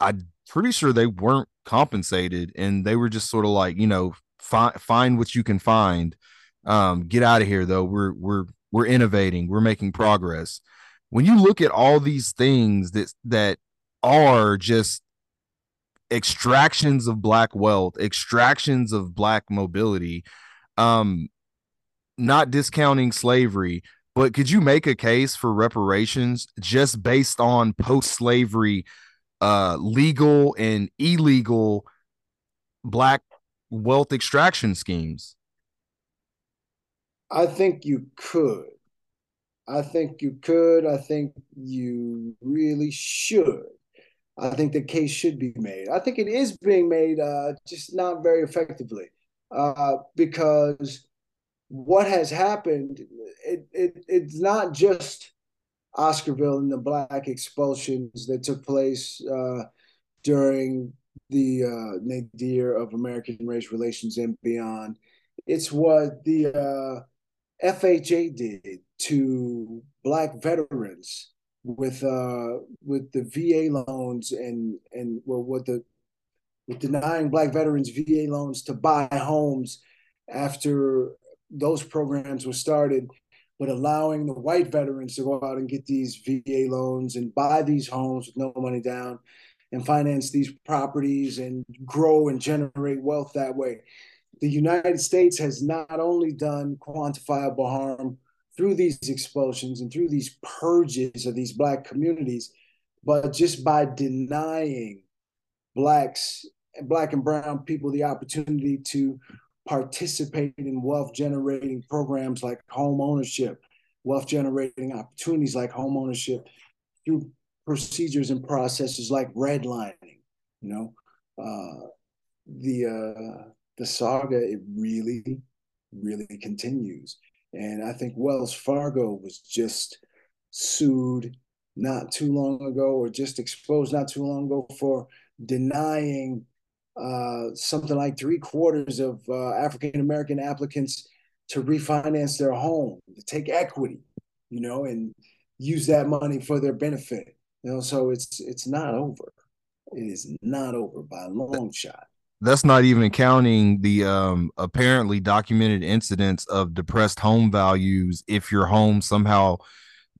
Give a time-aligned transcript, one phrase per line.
[0.00, 4.14] I'm pretty sure they weren't compensated and they were just sort of like, you know,
[4.38, 6.16] find find what you can find.
[6.64, 7.84] Um, get out of here though.
[7.84, 10.60] We're we're we're innovating, we're making progress.
[11.10, 13.58] When you look at all these things that that
[14.02, 15.02] are just
[16.10, 20.24] extractions of black wealth, extractions of black mobility,
[20.76, 21.28] um,
[22.18, 23.82] not discounting slavery,
[24.14, 28.84] but could you make a case for reparations just based on post-slavery
[29.40, 31.86] uh legal and illegal
[32.84, 33.22] black
[33.70, 35.36] wealth extraction schemes?
[37.30, 38.66] I think you could.
[39.68, 40.84] I think you could.
[40.84, 43.66] I think you really should.
[44.36, 45.88] I think the case should be made.
[45.88, 49.10] I think it is being made, uh, just not very effectively,
[49.50, 51.06] uh, because
[51.68, 53.00] what has happened,
[53.46, 55.32] it, it it's not just
[55.96, 59.64] Oscarville and the black expulsions that took place uh,
[60.22, 60.92] during
[61.30, 64.98] the uh, nadir of American race relations and beyond.
[65.46, 67.00] It's what the uh,
[67.66, 71.32] FHA did to black veterans
[71.62, 75.84] with uh with the VA loans and and well with the
[76.66, 79.82] with denying black veterans VA loans to buy homes
[80.32, 81.12] after
[81.50, 83.10] those programs were started,
[83.60, 87.62] but allowing the white veterans to go out and get these VA loans and buy
[87.62, 89.18] these homes with no money down
[89.70, 93.82] and finance these properties and grow and generate wealth that way.
[94.40, 98.16] The United States has not only done quantifiable harm
[98.56, 102.54] through these expulsions and through these purges of these black communities,
[103.04, 105.02] but just by denying
[105.76, 106.46] blacks,
[106.84, 109.20] black and brown people the opportunity to
[109.70, 113.62] participate in wealth generating programs like home ownership,
[114.02, 116.44] wealth generating opportunities like home ownership
[117.04, 117.30] through
[117.64, 120.18] procedures and processes like redlining.
[120.60, 120.94] You know,
[121.38, 121.86] uh,
[122.48, 123.48] the uh,
[123.78, 125.40] the saga it really,
[125.92, 127.16] really continues.
[127.52, 129.98] And I think Wells Fargo was just
[130.50, 131.36] sued
[131.76, 135.06] not too long ago or just exposed not too long ago for
[135.46, 136.44] denying
[136.96, 141.08] uh, something like three quarters of uh, African American applicants
[141.48, 144.00] to refinance their home, to take equity,
[144.50, 145.12] you know, and
[145.58, 147.36] use that money for their benefit.
[147.62, 149.32] You know, so it's it's not over.
[149.92, 152.06] It is not over by a long shot
[152.40, 158.66] that's not even counting the um, apparently documented incidents of depressed home values if your
[158.66, 159.56] home somehow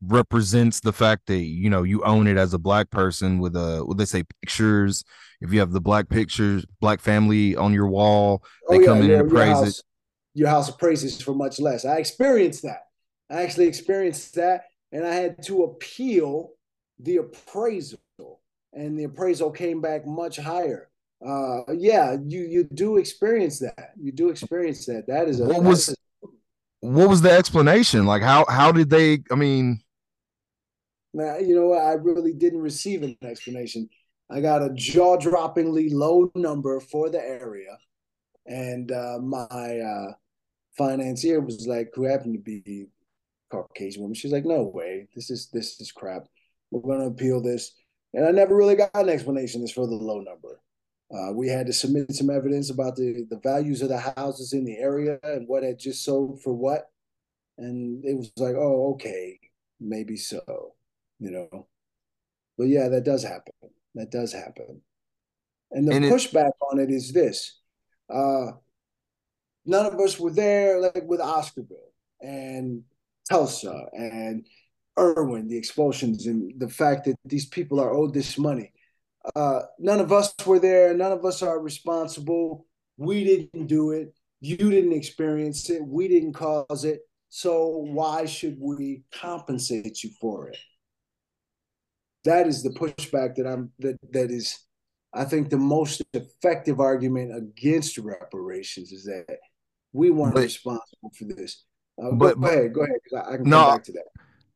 [0.06, 3.84] represents the fact that you know you own it as a black person with a
[3.84, 5.05] what they say pictures
[5.41, 9.03] if you have the black pictures black family on your wall they oh, yeah, come
[9.03, 9.84] in and appraise house, it
[10.33, 12.84] your house appraises for much less i experienced that
[13.31, 16.50] i actually experienced that and i had to appeal
[17.00, 17.99] the appraisal
[18.72, 20.91] and the appraisal came back much higher
[21.27, 23.93] uh, yeah, you you do experience that.
[24.00, 25.06] You do experience that.
[25.06, 25.94] That is a what was a,
[26.81, 28.06] what was the explanation?
[28.06, 29.22] Like how how did they?
[29.31, 29.81] I mean,
[31.15, 31.82] man, you know what?
[31.82, 33.88] I really didn't receive an explanation.
[34.31, 37.76] I got a jaw droppingly low number for the area,
[38.47, 40.12] and uh, my uh,
[40.78, 42.87] financier was like, who happened to be
[43.50, 44.15] Caucasian woman.
[44.15, 46.26] She's like, no way, this is this is crap.
[46.70, 47.72] We're gonna appeal this,
[48.15, 49.60] and I never really got an explanation.
[49.60, 50.60] This for the low number.
[51.12, 54.65] Uh, we had to submit some evidence about the, the values of the houses in
[54.65, 56.88] the area and what had just sold for what.
[57.59, 59.41] And it was like, oh, okay,
[59.81, 60.75] maybe so,
[61.20, 61.69] you know.
[62.58, 63.54] But yeah, that does happen.
[63.94, 64.82] That does happen.
[65.70, 67.60] And the and pushback on it is this.
[68.12, 68.53] Uh,
[69.64, 72.82] none of us were there like with Oscarville and
[73.28, 74.47] Tulsa and
[74.98, 78.72] Erwin, the expulsions, and the fact that these people are owed this money
[79.34, 80.94] uh, none of us were there.
[80.94, 82.66] None of us are responsible.
[82.97, 84.14] We didn't do it.
[84.41, 85.84] You didn't experience it.
[85.84, 87.00] We didn't cause it.
[87.28, 90.56] So why should we compensate you for it?
[92.25, 94.58] That is the pushback that I'm that that is,
[95.14, 99.38] I think, the most effective argument against reparations is that
[99.93, 101.64] we weren't but, responsible for this.
[102.02, 102.96] Uh, but, go, go ahead, go ahead.
[103.14, 104.05] I, I can no, come back to that.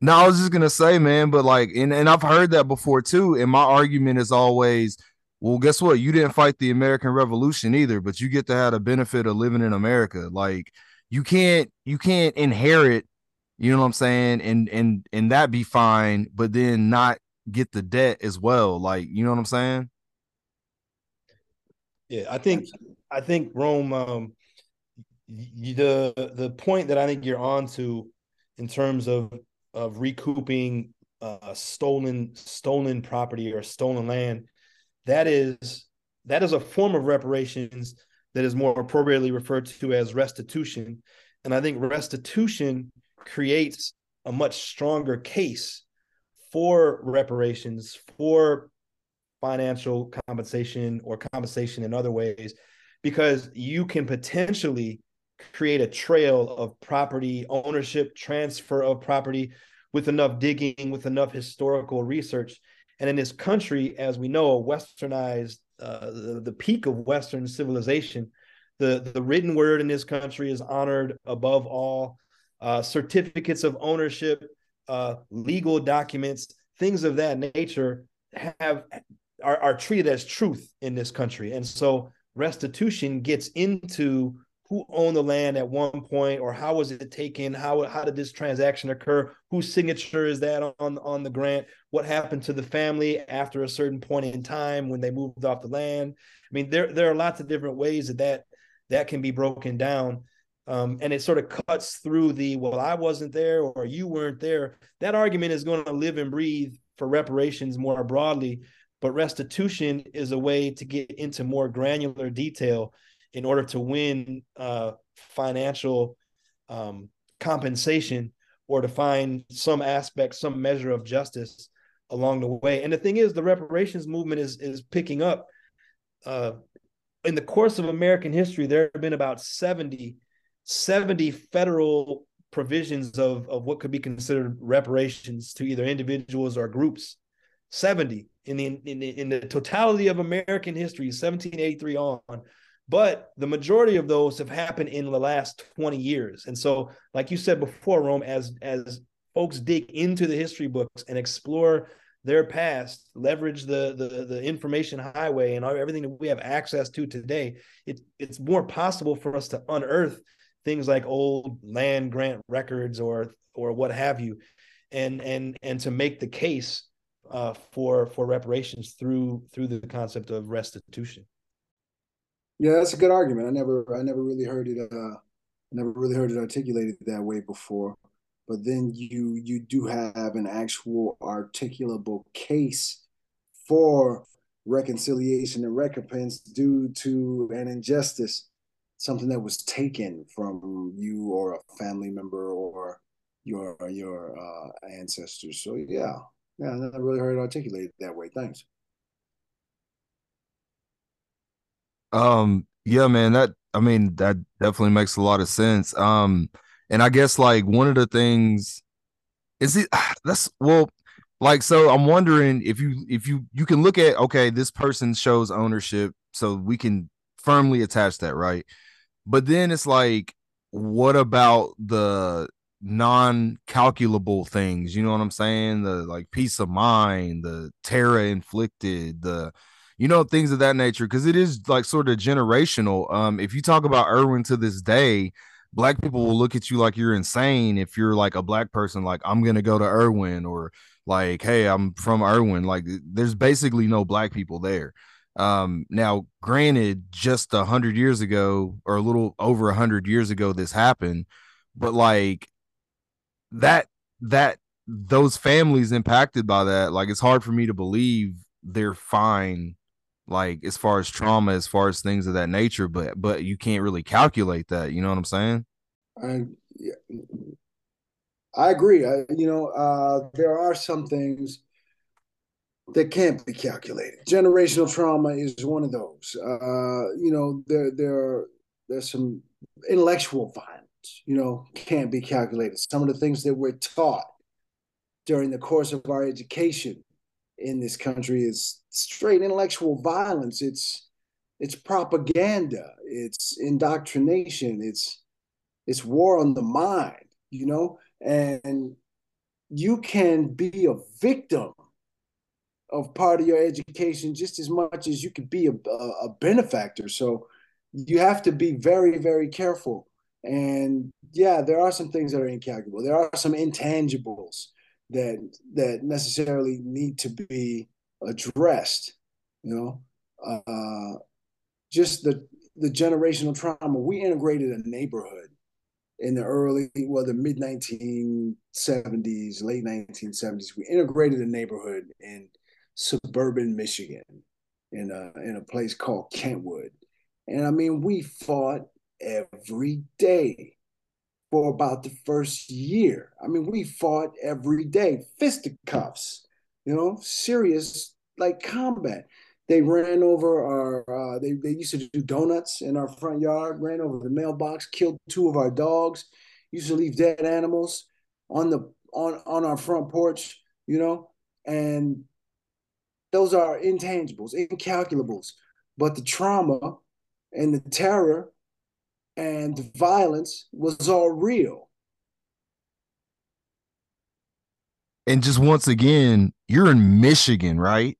[0.00, 3.00] No, I was just gonna say, man, but like, and, and I've heard that before
[3.00, 3.37] too.
[3.37, 4.99] And my argument is always,
[5.40, 5.99] well, guess what?
[5.99, 9.37] You didn't fight the American Revolution either, but you get to have the benefit of
[9.37, 10.28] living in America.
[10.31, 10.70] Like,
[11.08, 13.06] you can't you can't inherit,
[13.58, 17.19] you know what I'm saying, and and and that be fine, but then not
[17.50, 18.81] get the debt as well.
[18.81, 19.91] Like, you know what I'm saying?
[22.08, 22.67] Yeah, I think
[23.11, 23.93] I think Rome.
[23.93, 24.32] Um,
[25.29, 28.08] the the point that I think you're on to
[28.58, 29.32] in terms of
[29.73, 30.93] of recouping
[31.23, 34.46] uh, stolen stolen property or stolen land
[35.06, 35.87] that is
[36.26, 37.94] that is a form of reparations
[38.35, 41.02] that is more appropriately referred to as restitution.
[41.44, 43.93] And I think restitution creates
[44.25, 45.83] a much stronger case
[46.55, 48.71] for reparations, for
[49.41, 52.55] financial compensation or compensation in other ways,
[53.03, 55.01] because you can potentially
[55.53, 59.51] create a trail of property ownership, transfer of property
[59.93, 62.61] with enough digging, with enough historical research.
[63.01, 67.49] And in this country, as we know, a westernized, uh, the, the peak of Western
[67.49, 68.31] civilization,
[68.79, 72.17] the, the written word in this country is honored above all.
[72.61, 74.45] Uh, certificates of ownership,
[74.88, 76.48] uh, legal documents,
[76.78, 78.04] things of that nature
[78.34, 78.84] have
[79.42, 81.52] are, are treated as truth in this country.
[81.52, 84.34] And so restitution gets into
[84.69, 87.52] who owned the land at one point or how was it taken?
[87.52, 89.32] How how did this transaction occur?
[89.50, 91.66] Whose signature is that on on the grant?
[91.90, 95.60] What happened to the family after a certain point in time when they moved off
[95.60, 96.14] the land?
[96.16, 98.44] I mean there there are lots of different ways that that
[98.90, 100.25] that can be broken down
[100.66, 104.40] um, and it sort of cuts through the well i wasn't there or you weren't
[104.40, 108.61] there that argument is going to live and breathe for reparations more broadly
[109.00, 112.94] but restitution is a way to get into more granular detail
[113.34, 116.16] in order to win uh, financial
[116.69, 117.10] um,
[117.40, 118.32] compensation
[118.67, 121.69] or to find some aspect, some measure of justice
[122.10, 122.82] along the way.
[122.82, 125.46] And the thing is, the reparations movement is is picking up.
[126.25, 126.52] Uh,
[127.25, 130.17] in the course of American history, there have been about 70,
[130.64, 137.16] 70 federal provisions of, of what could be considered reparations to either individuals or groups.
[137.70, 142.20] 70 in the in the, in the totality of American history, 1783 on,
[142.88, 146.44] but the majority of those have happened in the last 20 years.
[146.46, 149.00] And so, like you said before, Rome, as as
[149.34, 151.88] folks dig into the history books and explore
[152.22, 157.06] their past, leverage the the, the information highway and everything that we have access to
[157.06, 157.56] today,
[157.87, 160.20] it, it's more possible for us to unearth
[160.64, 164.38] things like old land grant records or or what have you,
[164.90, 166.84] and and and to make the case
[167.31, 171.25] uh, for for reparations through through the concept of restitution.
[172.58, 173.49] Yeah, that's a good argument.
[173.49, 175.16] I never I never really heard it uh
[175.72, 177.96] never really heard it articulated that way before.
[178.46, 183.02] But then you you do have an actual articulable case
[183.67, 184.25] for
[184.67, 188.49] reconciliation and recompense due to an injustice,
[189.05, 192.99] something that was taken from you or a family member or
[193.45, 195.62] your your uh, ancestors.
[195.62, 196.17] So yeah,
[196.59, 198.31] yeah, I never really heard it articulated that way.
[198.35, 198.65] Thanks.
[202.12, 205.95] Um, yeah, man, that I mean, that definitely makes a lot of sense.
[205.99, 206.49] Um,
[206.89, 208.83] and I guess like one of the things
[209.61, 209.89] is it
[210.25, 210.89] that's well,
[211.41, 215.12] like so I'm wondering if you if you you can look at okay, this person
[215.12, 218.65] shows ownership, so we can firmly attach that, right?
[219.26, 220.35] But then it's like,
[220.71, 222.49] what about the
[222.82, 224.94] non-calculable things?
[224.94, 225.82] You know what I'm saying?
[225.82, 229.53] The like peace of mind, the terror inflicted, the
[229.97, 233.12] you know, things of that nature, because it is like sort of generational.
[233.15, 235.32] Um, if you talk about Erwin to this day,
[235.73, 239.05] black people will look at you like you're insane if you're like a black person,
[239.05, 240.73] like I'm gonna go to Erwin or
[241.06, 242.65] like, hey, I'm from Erwin.
[242.65, 244.94] Like, there's basically no black people there.
[245.36, 250.31] Um, now, granted, just a hundred years ago, or a little over a hundred years
[250.31, 251.26] ago, this happened,
[251.76, 252.48] but like
[253.53, 253.88] that,
[254.20, 259.76] that those families impacted by that, like it's hard for me to believe they're fine
[260.26, 263.56] like as far as trauma as far as things of that nature but but you
[263.56, 265.64] can't really calculate that you know what i'm saying?
[266.22, 266.44] I
[266.76, 267.19] yeah,
[268.56, 271.60] i agree I, you know uh there are some things
[272.93, 278.14] that can't be calculated generational trauma is one of those uh you know there there
[278.14, 278.48] are
[278.88, 279.41] there's some
[279.88, 284.24] intellectual violence you know can't be calculated some of the things that we're taught
[285.26, 287.03] during the course of our education
[287.58, 290.62] in this country is straight intellectual violence.
[290.62, 291.08] It's
[291.60, 292.93] it's propaganda.
[293.05, 294.81] It's indoctrination.
[294.82, 295.22] It's
[295.86, 297.24] it's war on the mind.
[297.50, 298.96] You know, and
[299.70, 301.72] you can be a victim
[302.94, 307.08] of part of your education just as much as you could be a, a, benefactor.
[307.08, 307.48] So
[307.93, 310.06] you have to be very, very careful.
[310.44, 313.03] And yeah, there are some things that are incalculable.
[313.03, 314.67] There are some intangibles
[315.10, 315.39] that
[315.74, 317.89] that necessarily need to be
[318.27, 319.15] addressed.
[319.63, 320.03] You know,
[320.67, 321.19] uh,
[321.91, 322.46] just the
[322.77, 323.98] the generational trauma.
[323.98, 325.48] We integrated a neighborhood
[326.19, 330.77] in the early, well, the mid 1970s, late 1970s.
[330.77, 332.48] We integrated a neighborhood in
[332.94, 334.22] suburban Michigan,
[334.93, 336.91] in a in a place called Kentwood.
[337.46, 338.82] And I mean, we fought
[339.20, 340.77] every day
[341.51, 343.32] for about the first year.
[343.43, 346.46] I mean, we fought every day, fisticuffs,
[346.84, 349.27] you know, serious like combat.
[349.69, 351.36] They ran over our.
[351.36, 353.81] Uh, they they used to do donuts in our front yard.
[353.81, 356.27] Ran over the mailbox, killed two of our dogs.
[356.70, 358.06] Used to leave dead animals
[358.51, 360.60] on the on on our front porch.
[360.86, 361.31] You know,
[361.65, 362.24] and
[363.34, 365.53] those are intangibles, incalculables.
[365.98, 366.98] But the trauma
[367.53, 368.53] and the terror
[369.36, 371.88] and the violence was all real.
[375.26, 378.17] And just once again, you're in Michigan, right?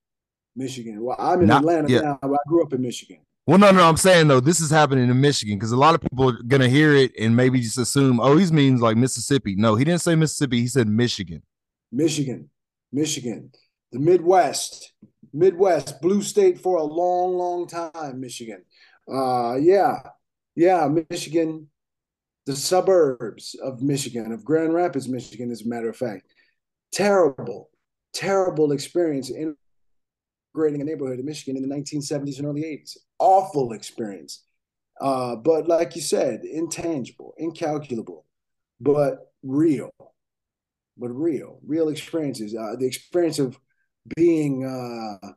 [0.56, 1.00] Michigan.
[1.00, 2.00] Well, I'm in Not, Atlanta yeah.
[2.00, 3.18] now, I grew up in Michigan.
[3.47, 6.00] Well, no, no, I'm saying though, this is happening in Michigan because a lot of
[6.00, 9.54] people are gonna hear it and maybe just assume, oh, he means like Mississippi.
[9.54, 10.61] No, he didn't say Mississippi.
[10.61, 11.42] He said Michigan.
[11.92, 12.49] Michigan,
[12.90, 13.50] Michigan,
[13.95, 14.93] the Midwest,
[15.33, 18.21] Midwest, blue state for a long, long time.
[18.21, 18.65] Michigan.
[19.09, 20.01] Uh, yeah,
[20.57, 21.69] yeah, Michigan,
[22.45, 26.27] the suburbs of Michigan, of Grand Rapids, Michigan, as a matter of fact.
[26.91, 27.71] Terrible,
[28.13, 29.57] terrible experience in
[30.55, 32.97] grading a neighborhood in Michigan in the 1970s and early 80s.
[33.21, 34.43] Awful experience.
[35.01, 38.25] Uh, but like you said, intangible, incalculable,
[38.81, 39.93] but real.
[40.97, 42.57] But real, real experiences.
[42.57, 43.59] Uh, the experience of
[44.16, 45.32] being uh,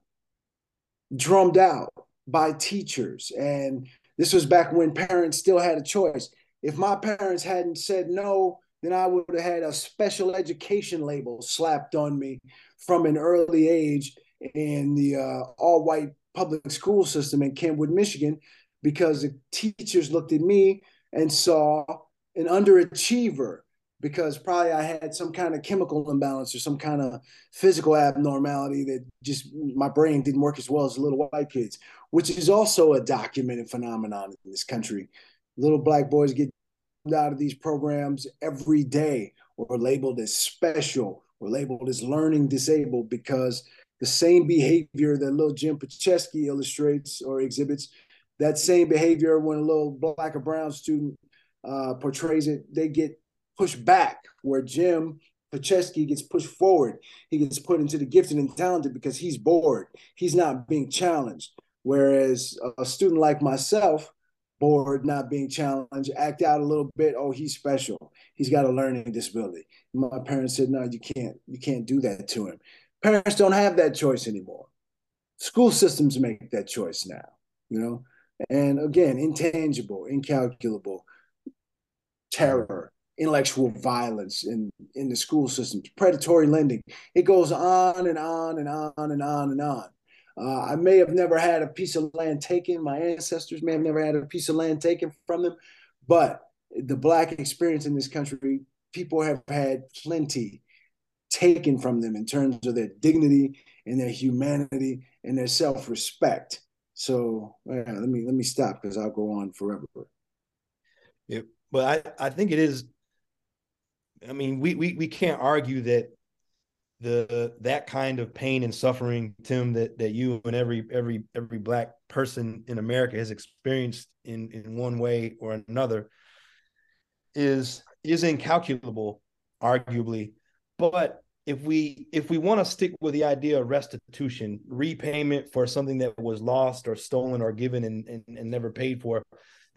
[1.15, 1.93] drummed out
[2.27, 3.31] by teachers.
[3.37, 6.29] And this was back when parents still had a choice.
[6.61, 11.41] If my parents hadn't said no, then I would have had a special education label
[11.41, 12.39] slapped on me
[12.85, 14.13] from an early age
[14.53, 18.39] in the uh, all white public school system in Kentwood, Michigan,
[18.83, 20.81] because the teachers looked at me
[21.11, 21.83] and saw
[22.35, 23.59] an underachiever
[23.99, 28.83] because probably I had some kind of chemical imbalance or some kind of physical abnormality
[28.85, 31.79] that just my brain didn't work as well as little white kids,
[32.11, 35.09] which is also a documented phenomenon in this country.
[35.57, 36.49] Little black boys get
[37.15, 43.09] out of these programs every day or labeled as special or labeled as learning disabled
[43.09, 43.63] because
[43.99, 47.89] the same behavior that little Jim Pacheski illustrates or exhibits,
[48.39, 51.15] that same behavior when a little black or brown student
[51.67, 53.19] uh, portrays it, they get
[53.57, 54.25] pushed back.
[54.41, 55.19] Where Jim
[55.53, 56.99] Pacheski gets pushed forward,
[57.29, 59.87] he gets put into the gifted and talented because he's bored.
[60.15, 61.51] He's not being challenged.
[61.83, 64.11] Whereas a student like myself,
[64.59, 67.15] bored, not being challenged, act out a little bit.
[67.17, 68.11] Oh, he's special.
[68.33, 69.67] He's got a learning disability.
[69.93, 72.59] My parents said, no, you can't, you can't do that to him.
[73.01, 74.67] Parents don't have that choice anymore.
[75.37, 77.29] School systems make that choice now,
[77.69, 78.03] you know?
[78.49, 81.05] And again, intangible, incalculable,
[82.31, 86.81] terror, intellectual violence in, in the school systems, predatory lending.
[87.15, 89.89] It goes on and on and on and on and on.
[90.39, 92.83] Uh, I may have never had a piece of land taken.
[92.83, 95.55] My ancestors may have never had a piece of land taken from them,
[96.07, 96.41] but
[96.75, 98.61] the Black experience in this country,
[98.93, 100.61] people have had plenty
[101.29, 106.61] taken from them in terms of their dignity and their humanity and their self-respect.
[106.93, 109.85] So yeah, let me let me stop because I'll go on forever.
[111.27, 112.85] Yeah, but I I think it is.
[114.27, 116.09] I mean, we we we can't argue that
[116.99, 121.59] the that kind of pain and suffering, Tim, that that you and every every every
[121.59, 126.09] black person in America has experienced in in one way or another
[127.35, 129.21] is is incalculable,
[129.61, 130.33] arguably.
[130.77, 135.67] But if we if we want to stick with the idea of restitution, repayment for
[135.67, 139.23] something that was lost or stolen or given and, and, and never paid for,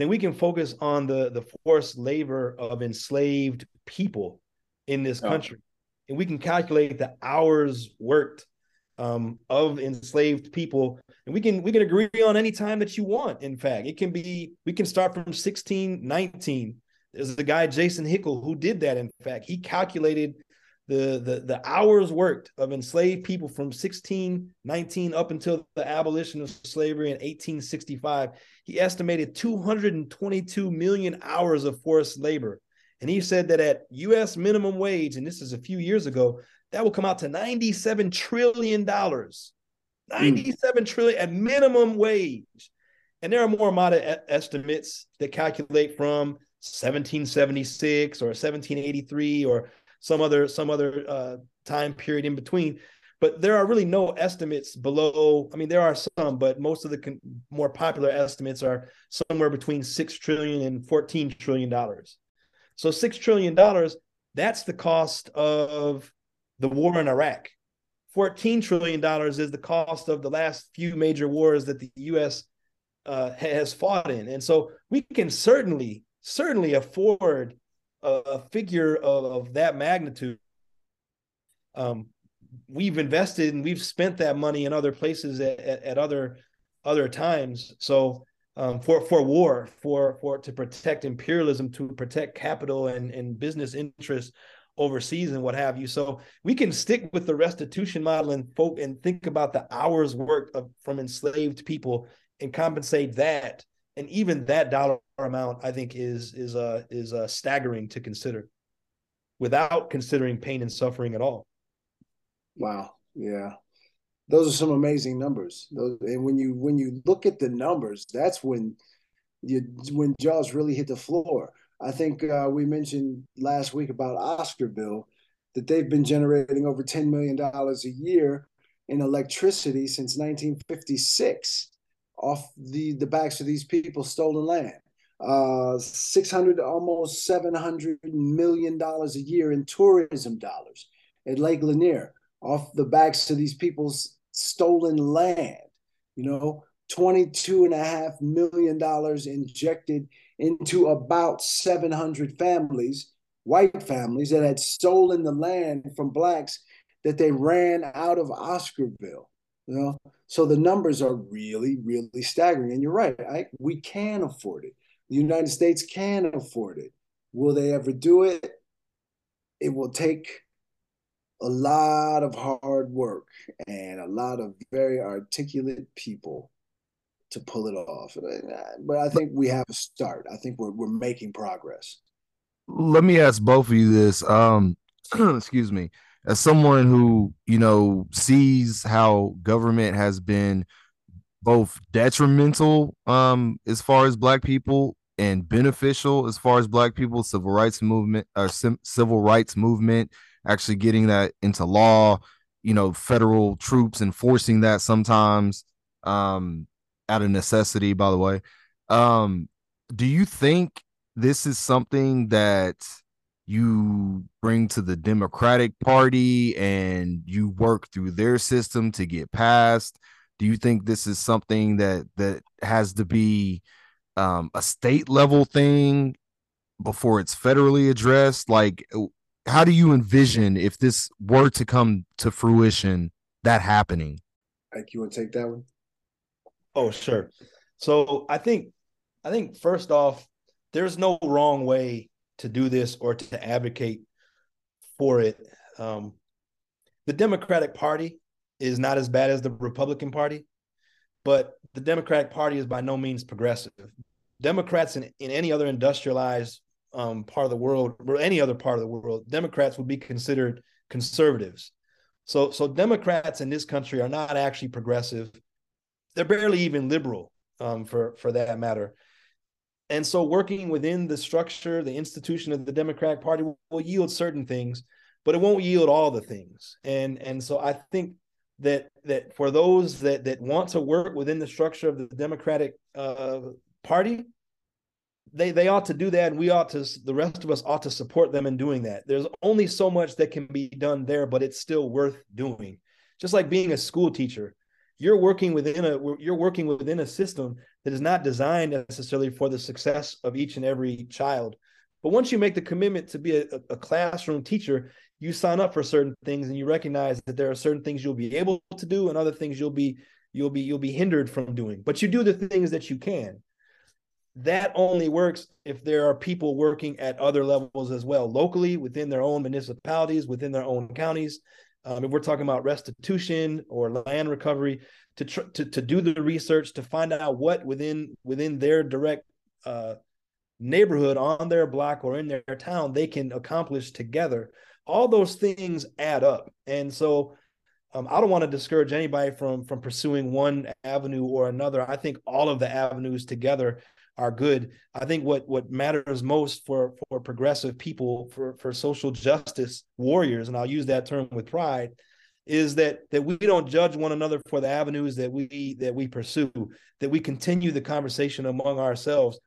[0.00, 4.40] then we can focus on the the forced labor of enslaved people
[4.86, 5.58] in this country,
[6.08, 8.46] and we can calculate the hours worked
[8.98, 13.04] um, of enslaved people, and we can we can agree on any time that you
[13.04, 13.42] want.
[13.42, 16.76] In fact, it can be we can start from sixteen nineteen.
[17.12, 18.96] There's a guy Jason Hickel who did that.
[18.96, 20.34] In fact, he calculated
[20.90, 26.50] the, the, the hours worked of enslaved people from 1619 up until the abolition of
[26.50, 28.30] slavery in 1865,
[28.64, 32.60] he estimated 222 million hours of forced labor.
[33.00, 36.40] And he said that at US minimum wage, and this is a few years ago,
[36.72, 39.52] that will come out to 97 trillion dollars.
[40.10, 40.24] Hmm.
[40.24, 40.86] 97 mm.
[40.88, 42.72] trillion at minimum wage.
[43.22, 49.70] And there are more modest estimates that calculate from 1776 or 1783 or
[50.00, 52.80] some other some other uh, time period in between.
[53.20, 55.50] But there are really no estimates below.
[55.52, 59.50] I mean, there are some, but most of the con- more popular estimates are somewhere
[59.50, 62.16] between six trillion and fourteen trillion dollars.
[62.76, 63.96] So six trillion dollars.
[64.34, 66.10] That's the cost of
[66.60, 67.50] the war in Iraq
[68.14, 72.44] 14 trillion dollars is the cost of the last few major wars that the U.S.
[73.06, 77.54] Uh, has fought in, and so we can certainly certainly afford
[78.02, 80.38] a, figure of, of, that magnitude.
[81.74, 82.06] Um,
[82.68, 86.38] we've invested and we've spent that money in other places at, at, at other
[86.84, 87.74] other times.
[87.78, 88.24] So
[88.56, 93.74] um, for for war, for for to protect imperialism, to protect capital and and business
[93.74, 94.32] interests
[94.80, 95.86] overseas and what have you.
[95.86, 100.16] So we can stick with the restitution model and folk and think about the hours
[100.16, 102.08] worked of, from enslaved people
[102.40, 103.64] and compensate that.
[104.00, 108.48] And even that dollar amount, I think, is is uh, is uh, staggering to consider,
[109.38, 111.46] without considering pain and suffering at all.
[112.56, 112.92] Wow.
[113.14, 113.56] Yeah.
[114.26, 115.68] Those are some amazing numbers.
[115.70, 118.74] Those, and when you when you look at the numbers, that's when
[119.42, 121.52] you when jaws really hit the floor.
[121.78, 125.02] I think uh, we mentioned last week about Oscarville
[125.54, 128.48] that they've been generating over $10 million a year
[128.88, 131.68] in electricity since 1956
[132.20, 134.74] off the, the backs of these people stolen land.
[135.20, 140.86] Uh, 600, almost 700 million dollars a year in tourism dollars
[141.26, 145.58] at Lake Lanier off the backs of these people's stolen land.
[146.16, 150.08] You know, 22 and a half million dollars injected
[150.38, 153.12] into about 700 families,
[153.44, 156.60] white families that had stolen the land from blacks
[157.04, 159.26] that they ran out of Oscarville.
[159.66, 159.98] You know,
[160.30, 162.70] so the numbers are really, really staggering.
[162.70, 164.74] And you're right, I, we can afford it.
[165.08, 166.92] The United States can afford it.
[167.32, 168.48] Will they ever do it?
[169.58, 170.30] It will take
[171.42, 173.26] a lot of hard work
[173.66, 176.52] and a lot of very articulate people
[177.32, 178.16] to pull it off.
[178.86, 180.28] But I think we have a start.
[180.32, 181.98] I think we're we're making progress.
[182.68, 184.22] Let me ask both of you this.
[184.22, 184.76] Um,
[185.18, 185.90] excuse me.
[186.26, 190.64] As someone who you know sees how government has been
[191.42, 197.22] both detrimental um as far as black people and beneficial as far as black people
[197.22, 198.48] civil rights movement or
[198.82, 200.12] civil rights movement
[200.46, 202.18] actually getting that into law
[202.62, 205.64] you know federal troops enforcing that sometimes
[206.04, 206.66] um
[207.10, 208.40] out of necessity, by the way.
[208.88, 209.48] Um,
[209.94, 210.82] do you think
[211.16, 212.76] this is something that
[213.50, 219.98] you bring to the Democratic Party and you work through their system to get passed?
[220.38, 223.62] Do you think this is something that that has to be
[224.16, 226.14] um, a state level thing
[226.80, 228.48] before it's federally addressed?
[228.48, 228.88] Like,
[229.46, 233.10] how do you envision if this were to come to fruition,
[233.42, 234.20] that happening?
[234.72, 235.64] Like, you want to take that one?
[236.76, 237.30] Oh, sure.
[237.78, 238.68] So I think
[239.24, 240.24] I think first off,
[240.72, 242.09] there's no wrong way
[242.40, 244.02] to do this or to advocate
[244.98, 245.38] for it.
[245.78, 246.14] Um,
[247.06, 248.20] the Democratic Party
[248.58, 250.44] is not as bad as the Republican Party,
[251.24, 253.72] but the Democratic Party is by no means progressive.
[254.40, 256.60] Democrats in, in any other industrialized
[256.92, 259.96] um, part of the world or any other part of the world, Democrats would be
[259.96, 261.72] considered conservatives.
[262.24, 265.30] So, so Democrats in this country are not actually progressive
[266.14, 268.94] they're barely even liberal um, for for that matter.
[269.90, 274.46] And so, working within the structure, the institution of the Democratic Party will yield certain
[274.46, 274.84] things,
[275.24, 276.78] but it won't yield all the things.
[276.84, 278.14] And and so, I think
[278.60, 282.74] that that for those that that want to work within the structure of the Democratic
[282.94, 283.40] uh,
[283.82, 284.26] Party,
[285.32, 286.86] they they ought to do that, and we ought to.
[287.04, 289.08] The rest of us ought to support them in doing that.
[289.08, 292.78] There's only so much that can be done there, but it's still worth doing.
[293.20, 294.54] Just like being a school teacher,
[295.00, 299.48] you're working within a you're working within a system that is not designed necessarily for
[299.48, 301.56] the success of each and every child.
[302.02, 305.74] But once you make the commitment to be a, a, classroom teacher you sign up
[305.74, 308.86] for certain things and you recognize that there are certain things you'll be able to
[308.86, 309.98] do and other things you'll be
[310.32, 311.82] you'll be you'll be hindered from doing.
[311.84, 313.42] But you do the things that you can.
[314.36, 319.08] That only works if there are people working at other levels as well locally within
[319.08, 321.40] their own municipalities within their own counties
[321.84, 324.80] um, if we're talking about restitution or land recovery,
[325.16, 329.24] to, tr- to to do the research to find out what within within their direct
[329.64, 329.94] uh,
[330.58, 334.50] neighborhood, on their block, or in their town they can accomplish together.
[334.86, 337.36] All those things add up, and so
[337.92, 341.88] um, I don't want to discourage anybody from from pursuing one avenue or another.
[341.88, 343.80] I think all of the avenues together
[344.16, 344.70] are good.
[344.94, 350.48] I think what what matters most for for progressive people, for for social justice warriors,
[350.48, 351.90] and I'll use that term with pride,
[352.46, 356.08] is that that we don't judge one another for the avenues that we that we
[356.08, 356.52] pursue,
[357.00, 359.38] that we continue the conversation among ourselves.